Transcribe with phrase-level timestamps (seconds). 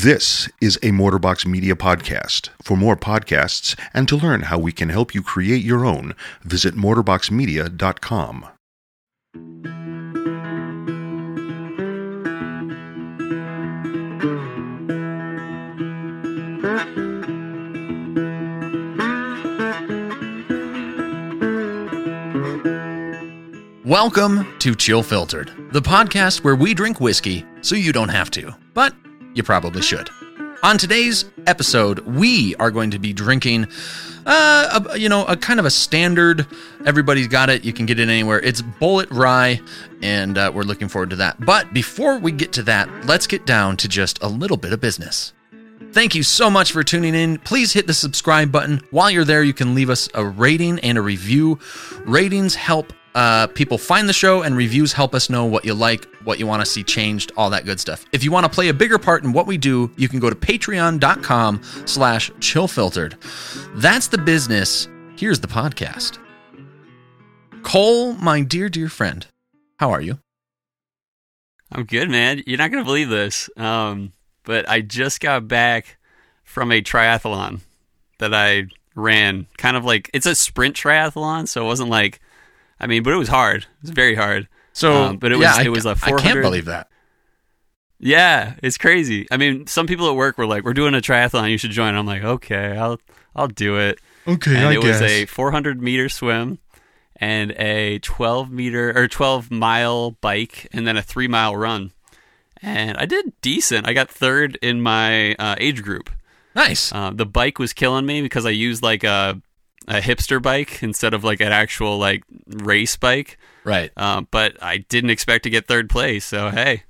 [0.00, 2.50] This is a Motorbox Media podcast.
[2.62, 6.76] For more podcasts and to learn how we can help you create your own, visit
[6.76, 8.46] motorboxmedia.com.
[23.84, 28.54] Welcome to Chill Filtered, the podcast where we drink whiskey so you don't have to,
[28.74, 28.94] but
[29.34, 30.10] you probably should.
[30.62, 33.68] On today's episode, we are going to be drinking,
[34.26, 36.46] uh, a, you know, a kind of a standard.
[36.84, 37.64] Everybody's got it.
[37.64, 38.40] You can get it anywhere.
[38.40, 39.60] It's Bulleit Rye,
[40.02, 41.38] and uh, we're looking forward to that.
[41.44, 44.80] But before we get to that, let's get down to just a little bit of
[44.80, 45.32] business.
[45.92, 47.38] Thank you so much for tuning in.
[47.38, 48.82] Please hit the subscribe button.
[48.90, 51.60] While you're there, you can leave us a rating and a review.
[52.04, 56.06] Ratings help uh, people find the show, and reviews help us know what you like,
[56.24, 58.04] what you want to see changed, all that good stuff.
[58.12, 60.30] If you want to play a bigger part in what we do, you can go
[60.30, 63.14] to patreon.com slash chillfiltered.
[63.80, 64.88] That's the business.
[65.16, 66.18] Here's the podcast.
[67.62, 69.26] Cole, my dear, dear friend,
[69.78, 70.18] how are you?
[71.72, 72.42] I'm good, man.
[72.46, 74.12] You're not gonna believe this, um,
[74.44, 75.98] but I just got back
[76.44, 77.60] from a triathlon
[78.18, 79.46] that I ran.
[79.58, 82.20] Kind of like it's a sprint triathlon, so it wasn't like,
[82.80, 83.62] I mean, but it was hard.
[83.62, 84.48] It was very hard.
[84.72, 86.64] So, Um, but it was- yeah, I, it was a I 400 I can't believe
[86.66, 86.88] that.
[88.00, 89.26] Yeah, it's crazy.
[89.30, 91.50] I mean, some people at work were like, "We're doing a triathlon.
[91.50, 93.00] You should join." I'm like, "Okay, I'll
[93.34, 96.58] I'll do it." Okay, and it was a 400 meter swim
[97.16, 101.90] and a 12 meter or 12 mile bike and then a three mile run.
[102.62, 103.88] And I did decent.
[103.88, 106.10] I got third in my uh, age group.
[106.54, 106.92] nice.
[106.92, 109.40] Uh, the bike was killing me because I used like a
[109.86, 113.38] a hipster bike instead of like an actual like race bike.
[113.64, 113.90] right.
[113.96, 116.24] Uh, but I didn't expect to get third place.
[116.24, 116.82] So hey,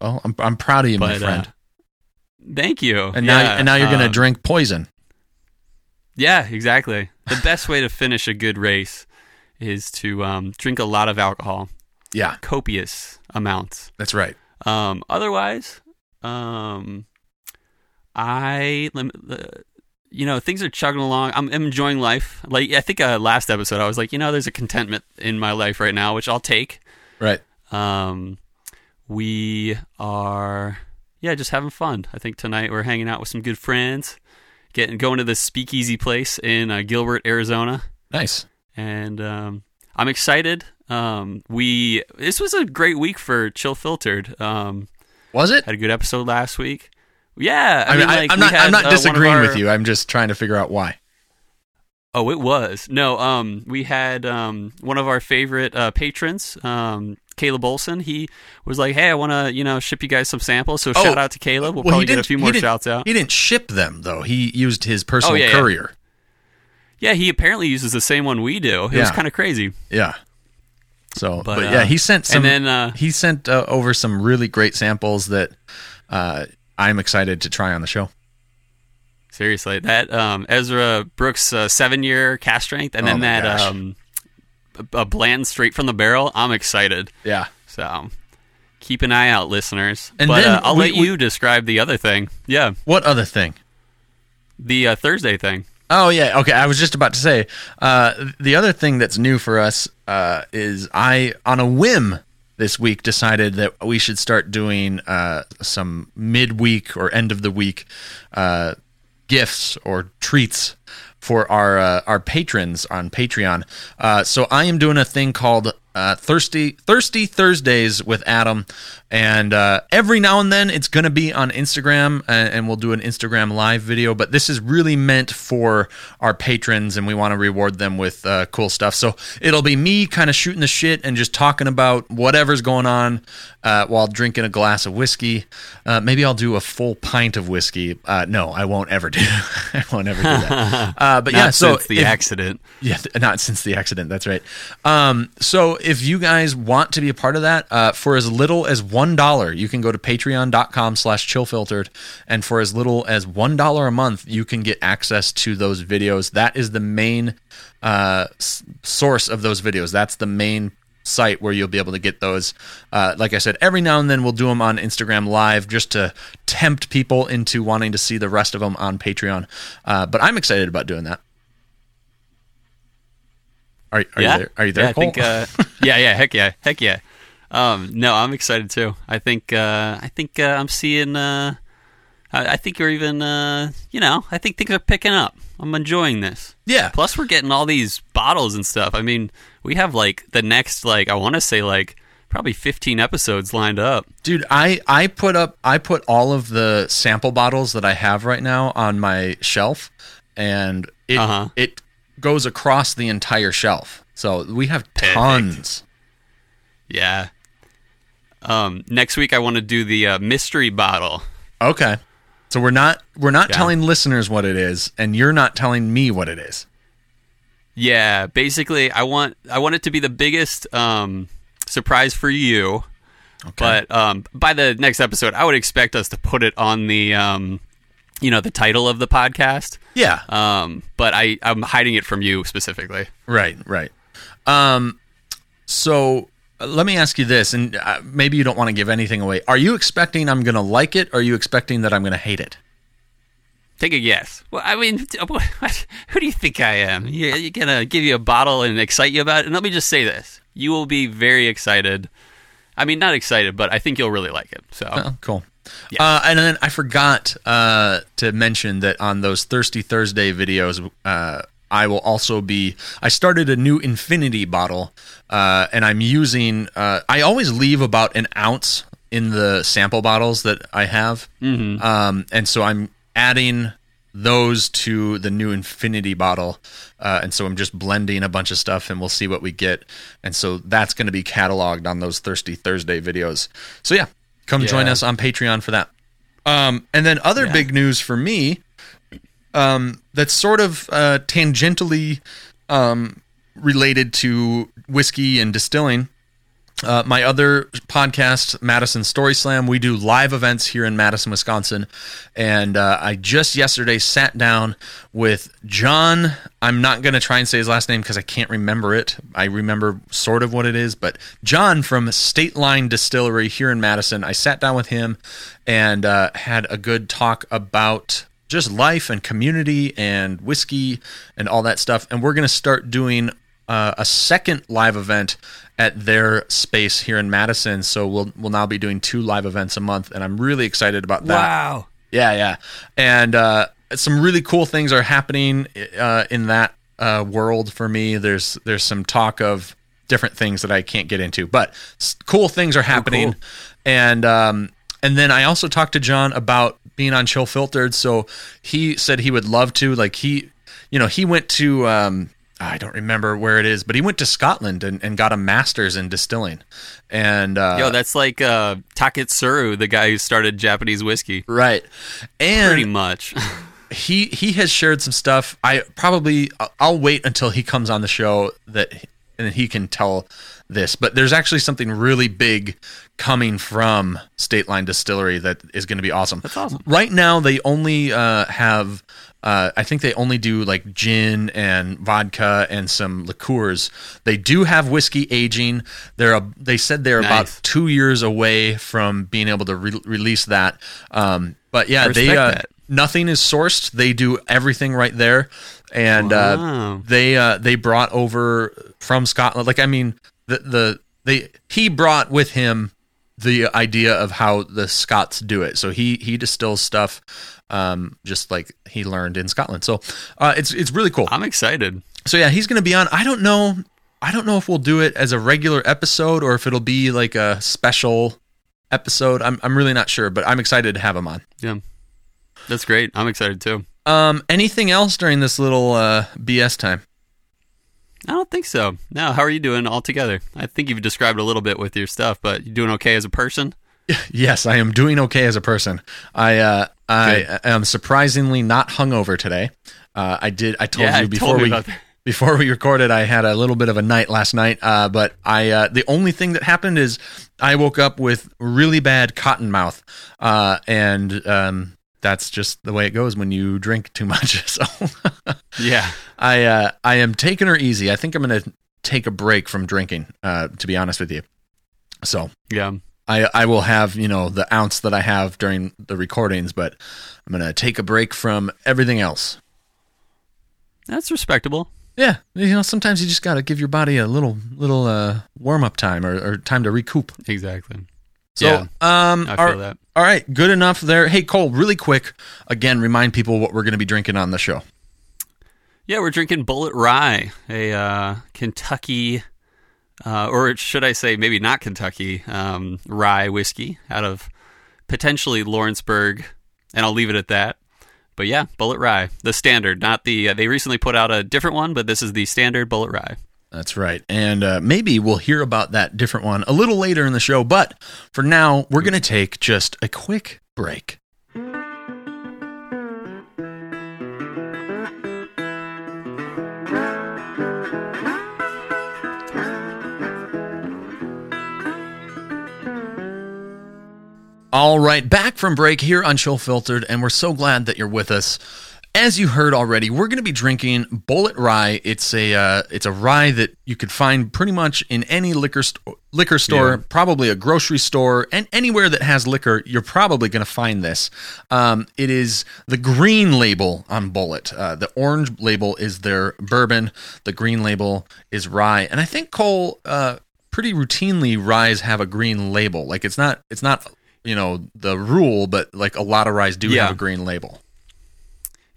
[0.00, 1.46] Well, I'm, I'm proud of you, my friend.
[1.48, 3.12] uh, thank you.
[3.14, 4.88] and now, and now you're gonna um, drink poison.
[6.14, 7.10] Yeah, exactly.
[7.28, 9.06] The best way to finish a good race
[9.58, 11.68] is to um, drink a lot of alcohol,
[12.12, 13.92] Yeah, copious amounts.
[13.96, 14.36] that's right.
[14.66, 15.80] Um, otherwise,
[16.22, 17.06] um,
[18.14, 19.36] I, lem- uh,
[20.12, 21.32] you know, things are chugging along.
[21.34, 22.42] I'm, I'm enjoying life.
[22.46, 25.38] Like I think uh, last episode, I was like, you know, there's a contentment in
[25.38, 26.80] my life right now, which I'll take.
[27.18, 27.40] Right.
[27.70, 28.38] Um,
[29.08, 30.78] we are,
[31.20, 32.06] yeah, just having fun.
[32.12, 34.18] I think tonight we're hanging out with some good friends,
[34.72, 38.46] getting going to this speakeasy place in uh, Gilbert, Arizona Nice.
[38.76, 39.62] and um,
[39.96, 40.64] I'm excited.
[40.88, 44.38] Um, we this was a great week for Chill Filtered.
[44.40, 44.88] Um,
[45.32, 45.64] Was it?
[45.64, 46.90] had a good episode last week.
[47.36, 48.50] Yeah, I, I mean, I, like, I'm not.
[48.52, 49.68] had, I'm not uh, disagreeing our- with you.
[49.68, 50.98] I'm just trying to figure out why.
[52.14, 53.18] Oh, it was no.
[53.18, 58.00] Um, we had um one of our favorite uh, patrons, um, Caleb Olson.
[58.00, 58.28] He
[58.66, 61.02] was like, "Hey, I want to you know ship you guys some samples." So Oh,
[61.02, 61.74] shout out to Caleb.
[61.74, 63.08] We'll Well, probably get a few more shouts out.
[63.08, 64.20] He didn't ship them though.
[64.20, 65.52] He used his personal Oh, yeah, yeah.
[65.52, 65.92] courier.
[66.98, 68.84] Yeah, he apparently uses the same one we do.
[68.92, 69.72] It was kind of crazy.
[69.90, 70.14] Yeah.
[71.16, 72.44] So, but, But, yeah, uh, he sent some.
[72.44, 75.50] and then uh, he sent uh, over some really great samples that
[76.08, 76.44] uh,
[76.78, 78.08] I'm excited to try on the show.
[79.30, 83.60] Seriously, that um, Ezra Brooks uh, seven year cask strength, and Oh then that gosh.
[83.62, 83.96] um,
[84.92, 86.30] a, bland straight from the barrel.
[86.34, 87.10] I'm excited.
[87.24, 87.46] Yeah.
[87.66, 88.10] So
[88.80, 90.12] keep an eye out, listeners.
[90.18, 92.28] And but then uh, I'll we- let you describe the other thing.
[92.46, 93.54] Yeah, What other thing?
[94.58, 95.64] the uh, Thursday thing.
[95.88, 96.52] Oh yeah, okay.
[96.52, 97.46] I was just about to say
[97.80, 102.18] uh, the other thing that's new for us uh, is I, on a whim,
[102.56, 107.50] this week decided that we should start doing uh, some midweek or end of the
[107.50, 107.86] week
[108.34, 108.74] uh,
[109.28, 110.76] gifts or treats
[111.18, 113.62] for our uh, our patrons on Patreon.
[113.98, 118.66] Uh, so I am doing a thing called uh, Thirsty Thirsty Thursdays with Adam,
[119.12, 122.76] and uh, every now and then it's going to be on Instagram, and, and we'll
[122.78, 124.14] do an Instagram live video.
[124.14, 128.24] But this is really meant for our patrons, and we want to reward them with
[128.24, 128.94] uh, cool stuff.
[128.94, 132.86] So it'll be me kind of shooting the shit and just talking about whatever's going
[132.86, 133.20] on
[133.62, 135.44] uh, while drinking a glass of whiskey.
[135.84, 137.98] Uh, maybe I'll do a full pint of whiskey.
[138.06, 139.20] Uh, no, I won't ever do.
[139.74, 140.94] I won't ever do that.
[141.02, 142.60] Uh, but yeah, so since the if- accident.
[142.80, 144.08] yeah, not since the accident.
[144.08, 144.42] That's right.
[144.84, 148.30] Um, so if you guys want to be a part of that, uh, for as
[148.30, 151.88] little as one dollar, you can go to patreon.com slash chillfiltered.
[152.26, 155.84] And for as little as one dollar a month, you can get access to those
[155.84, 156.32] videos.
[156.32, 157.34] That is the main
[157.82, 159.92] uh, s- source of those videos.
[159.92, 160.72] That's the main
[161.04, 162.54] site where you'll be able to get those.
[162.92, 165.92] Uh, like I said, every now and then we'll do them on Instagram Live just
[165.92, 166.14] to
[166.46, 169.46] tempt people into wanting to see the rest of them on Patreon.
[169.84, 171.20] Uh, but I'm excited about doing that.
[173.90, 174.50] Are, are yeah, you there?
[174.56, 174.84] Are you there?
[174.84, 175.18] Yeah, I think.
[175.18, 175.46] Uh,
[175.82, 177.00] yeah, yeah, heck yeah, heck yeah.
[177.52, 178.96] Um, no, I'm excited too.
[179.06, 179.52] I think.
[179.52, 181.14] Uh, I think uh, I'm seeing.
[181.16, 181.54] Uh,
[182.32, 185.36] I, I think you're even, uh, you know, I think things are picking up.
[185.60, 186.56] I'm enjoying this.
[186.66, 186.88] Yeah.
[186.88, 188.94] Plus, we're getting all these bottles and stuff.
[188.94, 189.30] I mean,
[189.62, 191.96] we have like the next, like, I want to say, like,
[192.30, 194.06] probably 15 episodes lined up.
[194.22, 198.24] Dude, I I put up I put all of the sample bottles that I have
[198.24, 199.90] right now on my shelf
[200.34, 201.50] and it Uh-huh.
[201.54, 201.82] it
[202.18, 204.02] goes across the entire shelf.
[204.14, 205.14] So we have Perfect.
[205.14, 205.84] tons.
[206.88, 207.28] Yeah.
[208.44, 211.22] Um, next week, I want to do the uh, mystery bottle.
[211.60, 211.96] Okay.
[212.50, 213.56] So we're not we're not Yeah.
[213.56, 216.66] telling listeners what it is and you're not telling me what it is.
[217.74, 221.28] Yeah, basically, I want I want it to be the biggest um,
[221.66, 222.84] surprise for you.
[223.56, 227.14] But um, by the next episode, I would expect us to put it on the
[227.14, 227.60] um,
[228.20, 229.78] you know the title of the podcast.
[229.94, 230.20] Yeah.
[230.28, 233.06] Um, but I I'm hiding it from you specifically.
[233.26, 233.90] Right, right.
[234.46, 235.00] Um,
[235.66, 236.28] so
[236.66, 239.40] let me ask you this, and uh, maybe you don't want to give anything away.
[239.48, 242.12] Are you expecting I'm going to like it, or are you expecting that I'm going
[242.12, 242.58] to hate it?
[243.78, 244.44] Take a guess.
[244.50, 247.08] Well, I mean, what, who do you think I am?
[247.08, 249.46] You, you gonna give you a bottle and excite you about it?
[249.46, 252.08] And let me just say this: you will be very excited.
[252.76, 254.62] I mean, not excited, but I think you'll really like it.
[254.70, 255.42] So, Oh, cool.
[255.90, 256.02] Yeah.
[256.02, 261.42] Uh, and then I forgot uh, to mention that on those Thirsty Thursday videos, uh,
[261.72, 262.76] I will also be.
[263.00, 264.92] I started a new infinity bottle,
[265.30, 266.68] uh, and I'm using.
[266.76, 271.82] Uh, I always leave about an ounce in the sample bottles that I have, mm-hmm.
[271.82, 273.72] um, and so I'm adding
[274.14, 276.58] those to the new infinity bottle
[277.00, 279.50] uh, and so i'm just blending a bunch of stuff and we'll see what we
[279.50, 279.86] get
[280.22, 283.48] and so that's going to be cataloged on those thirsty thursday videos
[283.82, 284.04] so yeah
[284.44, 285.88] come join us on patreon for that
[286.44, 287.52] um, and then other Yeah.
[287.54, 288.60] big news for me
[289.54, 292.20] um, that's sort of uh, tangentially
[292.68, 293.22] um,
[293.54, 296.08] related to whiskey and distilling.
[296.82, 301.86] Uh, my other podcast, Madison Story Slam, we do live events here in Madison, Wisconsin.
[302.34, 304.74] And uh, I just yesterday sat down
[305.12, 306.32] with John.
[306.60, 309.16] I'm not going to try and say his last name because I can't remember it.
[309.32, 313.80] I remember sort of what it is, but John from State Line Distillery here in
[313.80, 314.24] Madison.
[314.24, 315.18] I sat down with him
[315.66, 321.00] and uh, had a good talk about just life and community and whiskey
[321.36, 322.06] and all that stuff.
[322.10, 323.30] And we're going to start doing
[323.68, 325.36] uh, a second live event
[325.78, 327.82] at their space here in Madison.
[327.82, 331.02] So we'll we'll now be doing two live events a month, and I'm really excited
[331.04, 331.34] about that.
[331.34, 331.86] wow.
[332.10, 332.56] Yeah, yeah,
[332.98, 335.66] and uh, some really cool things are happening
[335.98, 338.18] uh, in that uh, world for me.
[338.18, 339.74] There's there's some talk of
[340.08, 343.40] different things that I can't get into, but s- cool things are happening, cool.
[343.86, 344.70] and um,
[345.02, 347.94] and then I also talked to John about being on Chill Filtered.
[347.94, 348.26] So
[348.62, 349.92] he said he would love to.
[349.96, 350.50] Like he,
[350.90, 351.88] you know, he went to.
[351.88, 355.32] Um, I don't remember where it is, but he went to Scotland and, and got
[355.32, 356.60] a master's in distilling.
[357.10, 361.42] And uh, Yo, that's like uh, Taketsuru, the guy who started Japanese whiskey.
[361.48, 361.84] right,
[362.38, 363.34] and Pretty much.
[363.90, 365.58] he he has shared some stuff.
[365.64, 368.92] I probably I'll wait until he comes on the show that
[369.38, 370.28] and he can tell
[370.74, 370.96] this.
[370.96, 372.76] But there's actually something really big
[373.16, 376.40] coming from State Line Distillery that is going to be awesome.
[376.40, 376.82] That's awesome.
[376.86, 379.02] Right now they only uh, have.
[379.44, 383.90] Uh, I think they only do like gin and vodka and some liqueurs.
[384.22, 385.82] They do have whiskey aging.
[386.16, 390.44] They're a, they said they're about two years away from being able to re- release
[390.44, 390.80] that.
[391.10, 393.90] Um, but yeah, they uh, nothing is sourced.
[393.90, 395.48] They do everything right there,
[395.92, 399.66] and uh, they uh, they brought over from Scotland.
[399.66, 400.14] Like I mean,
[400.52, 402.92] the the they he brought with him
[403.38, 405.78] the idea of how the Scots do it.
[405.78, 407.20] So he he distills stuff
[407.70, 409.84] um, just like he learned in Scotland.
[409.84, 410.00] So
[410.38, 411.28] uh, it's it's really cool.
[411.30, 412.02] I'm excited.
[412.26, 413.08] So yeah, he's going to be on.
[413.10, 413.76] I don't know.
[414.20, 417.10] I don't know if we'll do it as a regular episode or if it'll be
[417.10, 418.38] like a special
[418.90, 419.42] episode.
[419.42, 421.42] I'm I'm really not sure, but I'm excited to have him on.
[421.60, 421.78] Yeah.
[422.68, 423.10] That's great.
[423.14, 423.84] I'm excited too.
[424.06, 427.02] Um, anything else during this little uh, BS time?
[428.28, 428.96] I don't think so.
[429.10, 430.40] No, how are you doing altogether?
[430.54, 433.24] I think you've described a little bit with your stuff, but you doing okay as
[433.24, 433.74] a person?
[434.30, 436.00] Yes, I am doing okay as a person.
[436.34, 439.70] I uh, I am surprisingly not hungover today.
[440.14, 440.76] Uh, I did.
[440.80, 443.10] I told Yeah, you you before told we before we recorded.
[443.10, 444.78] I had a little bit of a night last night.
[444.82, 447.18] Uh, but I uh, the only thing that happened is
[447.60, 450.02] I woke up with really bad cotton mouth,
[450.40, 454.64] uh, and um, that's just the way it goes when you drink too much.
[454.66, 454.84] So
[455.78, 456.10] Yeah.
[456.38, 458.10] I uh, I am taking her easy.
[458.10, 460.26] I think I'm going to take a break from drinking.
[460.42, 461.42] Uh, to be honest with you,
[462.24, 462.92] so Yeah.
[463.28, 466.94] I, I will have you know the ounce that I have during the recordings, but
[467.46, 469.58] I'm gonna take a break from everything else.
[471.06, 471.88] That's respectable.
[472.16, 475.84] Yeah, you know sometimes you just gotta give your body a little little uh, warm
[475.84, 477.32] up time or, or time to recoup.
[477.46, 478.00] Exactly.
[478.54, 478.80] So, Yeah,
[479.32, 479.98] um, I all- feel that.
[480.14, 481.28] all right, good enough there.
[481.28, 482.34] Hey, Cole, really quick,
[482.66, 484.82] again, remind people what we're going to be drinking on the show.
[486.06, 489.42] Yeah, we're drinking Bulleit Rye, a uh, Kentucky,
[490.26, 494.48] uh, or should I say, maybe not Kentucky, um, rye whiskey out of
[495.06, 496.44] potentially Lawrenceburg,
[496.92, 497.76] and I'll leave it at that.
[498.36, 500.48] But yeah, Bulleit Rye, the standard, not the.
[500.50, 503.36] Uh, they recently put out a different one, but this is the standard Bulleit Rye.
[503.72, 504.22] That's right.
[504.28, 507.64] And uh, maybe we'll hear about that different one a little later in the show.
[507.64, 507.94] But
[508.30, 511.18] for now, we're going to take just a quick break.
[524.74, 528.08] All right, back from break here on Chill Filtered, and we're so glad that you're
[528.08, 528.58] with us.
[529.14, 532.00] As you heard already, we're going to be drinking Bulleit Rye.
[532.02, 535.82] It's a uh, it's a rye that you could find pretty much in any liquor
[536.32, 537.02] liquor store, Yeah.
[537.10, 539.82] probably a grocery store, and anywhere that has liquor.
[539.84, 541.30] You're probably going to find this.
[541.70, 544.72] Um, it is the green label on Bulleit.
[544.74, 547.10] Uh, the orange label is their bourbon.
[547.44, 550.36] The green label is rye, and I think Cole uh,
[550.70, 553.06] pretty routinely ryes have a green label.
[553.06, 554.10] Like it's not it's not
[554.42, 557.02] you know the rule, but like a lot of ryes do Yeah.
[557.08, 557.81] have a green label.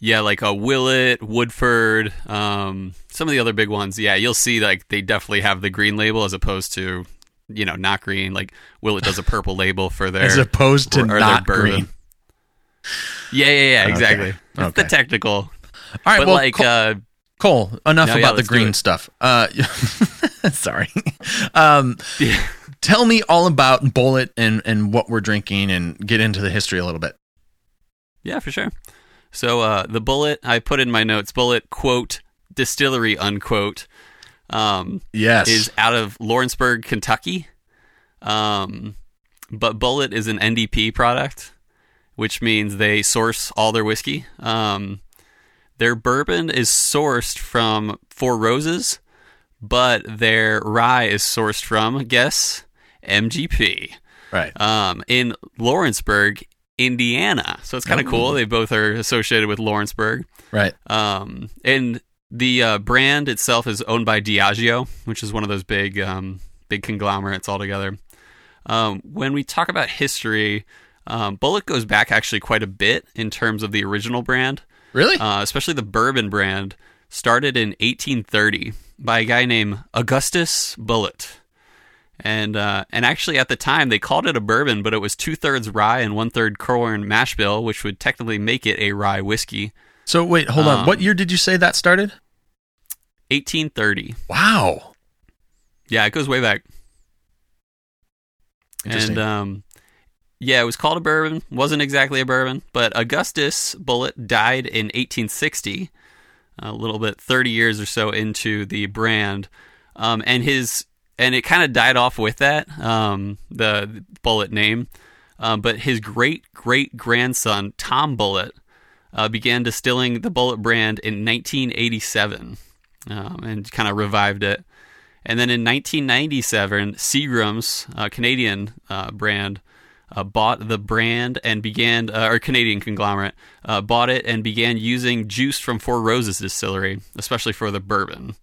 [0.06, 3.98] Yeah, like a Willet, Woodford, um, some of the other big ones.
[3.98, 7.06] Yeah, you'll see like they definitely have the green label as opposed to,
[7.48, 8.32] you know, not green.
[8.32, 11.88] Like Willet does a purple label for their as opposed to or- or not green.
[13.32, 14.28] Yeah, yeah, yeah, exactly.
[14.30, 14.38] Okay.
[14.54, 14.82] It's Okay.
[14.84, 15.34] the technical.
[15.34, 15.50] All
[16.06, 16.94] right, but well, like, Cole, uh,
[17.40, 19.10] Cole, enough No, yeah, about the green stuff.
[19.20, 19.48] Uh,
[20.52, 20.90] sorry.
[21.56, 22.46] Um, yeah.
[22.82, 26.78] tell me all about Bulleit and and what we're drinking, and get into the history
[26.78, 27.16] a little bit.
[28.24, 28.72] Yeah, for sure.
[29.36, 31.32] So uh, the Bulleit I put in my notes.
[31.32, 32.22] Bulleit quote
[32.54, 33.88] distillery unquote
[34.50, 37.48] um, Yes, is out of Lawrenceburg, Kentucky.
[38.22, 38.96] Um,
[39.51, 41.54] but Bulleit is an NDP product,
[42.15, 44.25] which means they source all their whiskey.
[44.39, 45.01] Um,
[45.77, 49.00] their bourbon is sourced from Four Roses,
[49.62, 52.65] but their rye is sourced from guess
[53.08, 53.92] MGP
[54.32, 54.60] right.
[54.60, 56.44] um, in Lawrenceburg,
[56.77, 57.60] Indiana.
[57.63, 58.32] So it's kind of cool.
[58.34, 60.25] They both are associated with Lawrenceburg.
[60.51, 60.74] Right.
[60.89, 62.01] Um, and
[62.32, 66.39] the uh, brand itself is owned by Diageo, which is one of those big, um,
[66.70, 67.98] big conglomerates altogether.
[68.65, 70.65] Um, when we talk about history,
[71.08, 74.63] um, Bulleit goes back actually quite a bit in terms of the original brand,
[74.94, 75.17] Really?
[75.17, 76.75] uh, especially the bourbon brand.
[77.08, 81.38] Started in 1830 by a guy named Augustus Bulleit.
[82.20, 85.16] And uh, and actually at the time they called it a bourbon, but it was
[85.16, 88.94] two thirds rye and one third corn mash bill, which would technically make it a
[88.94, 89.74] rye whiskey.
[90.06, 90.80] so wait, hold on.
[90.80, 92.14] um, What year did you say that started?
[93.32, 94.16] 1830.
[94.30, 94.94] Wow.
[95.90, 96.64] Yeah, it goes way back.
[98.86, 99.64] And um,
[100.40, 101.42] yeah, it was called a bourbon.
[101.52, 105.90] wasn't exactly a bourbon, but Augustus Bulleit died in 1860,
[106.60, 109.50] a little bit 30 years or so into the brand,
[109.96, 110.86] um, and his
[111.18, 114.88] and it kind of died off with that um, the Bulleit name,
[115.40, 118.52] um, but his great great grandson Tom Bulleit
[119.14, 122.58] uh, began distilling the Bulleit brand in 1987,
[123.10, 124.64] um, and kind of revived it.
[125.26, 129.60] And then in 1997, Seagram's uh, Canadian uh, brand
[130.16, 134.78] uh, bought the brand and began, uh, or Canadian conglomerate, uh, bought it and began
[134.78, 138.36] using juice from Four Roses Distillery, especially for the bourbon.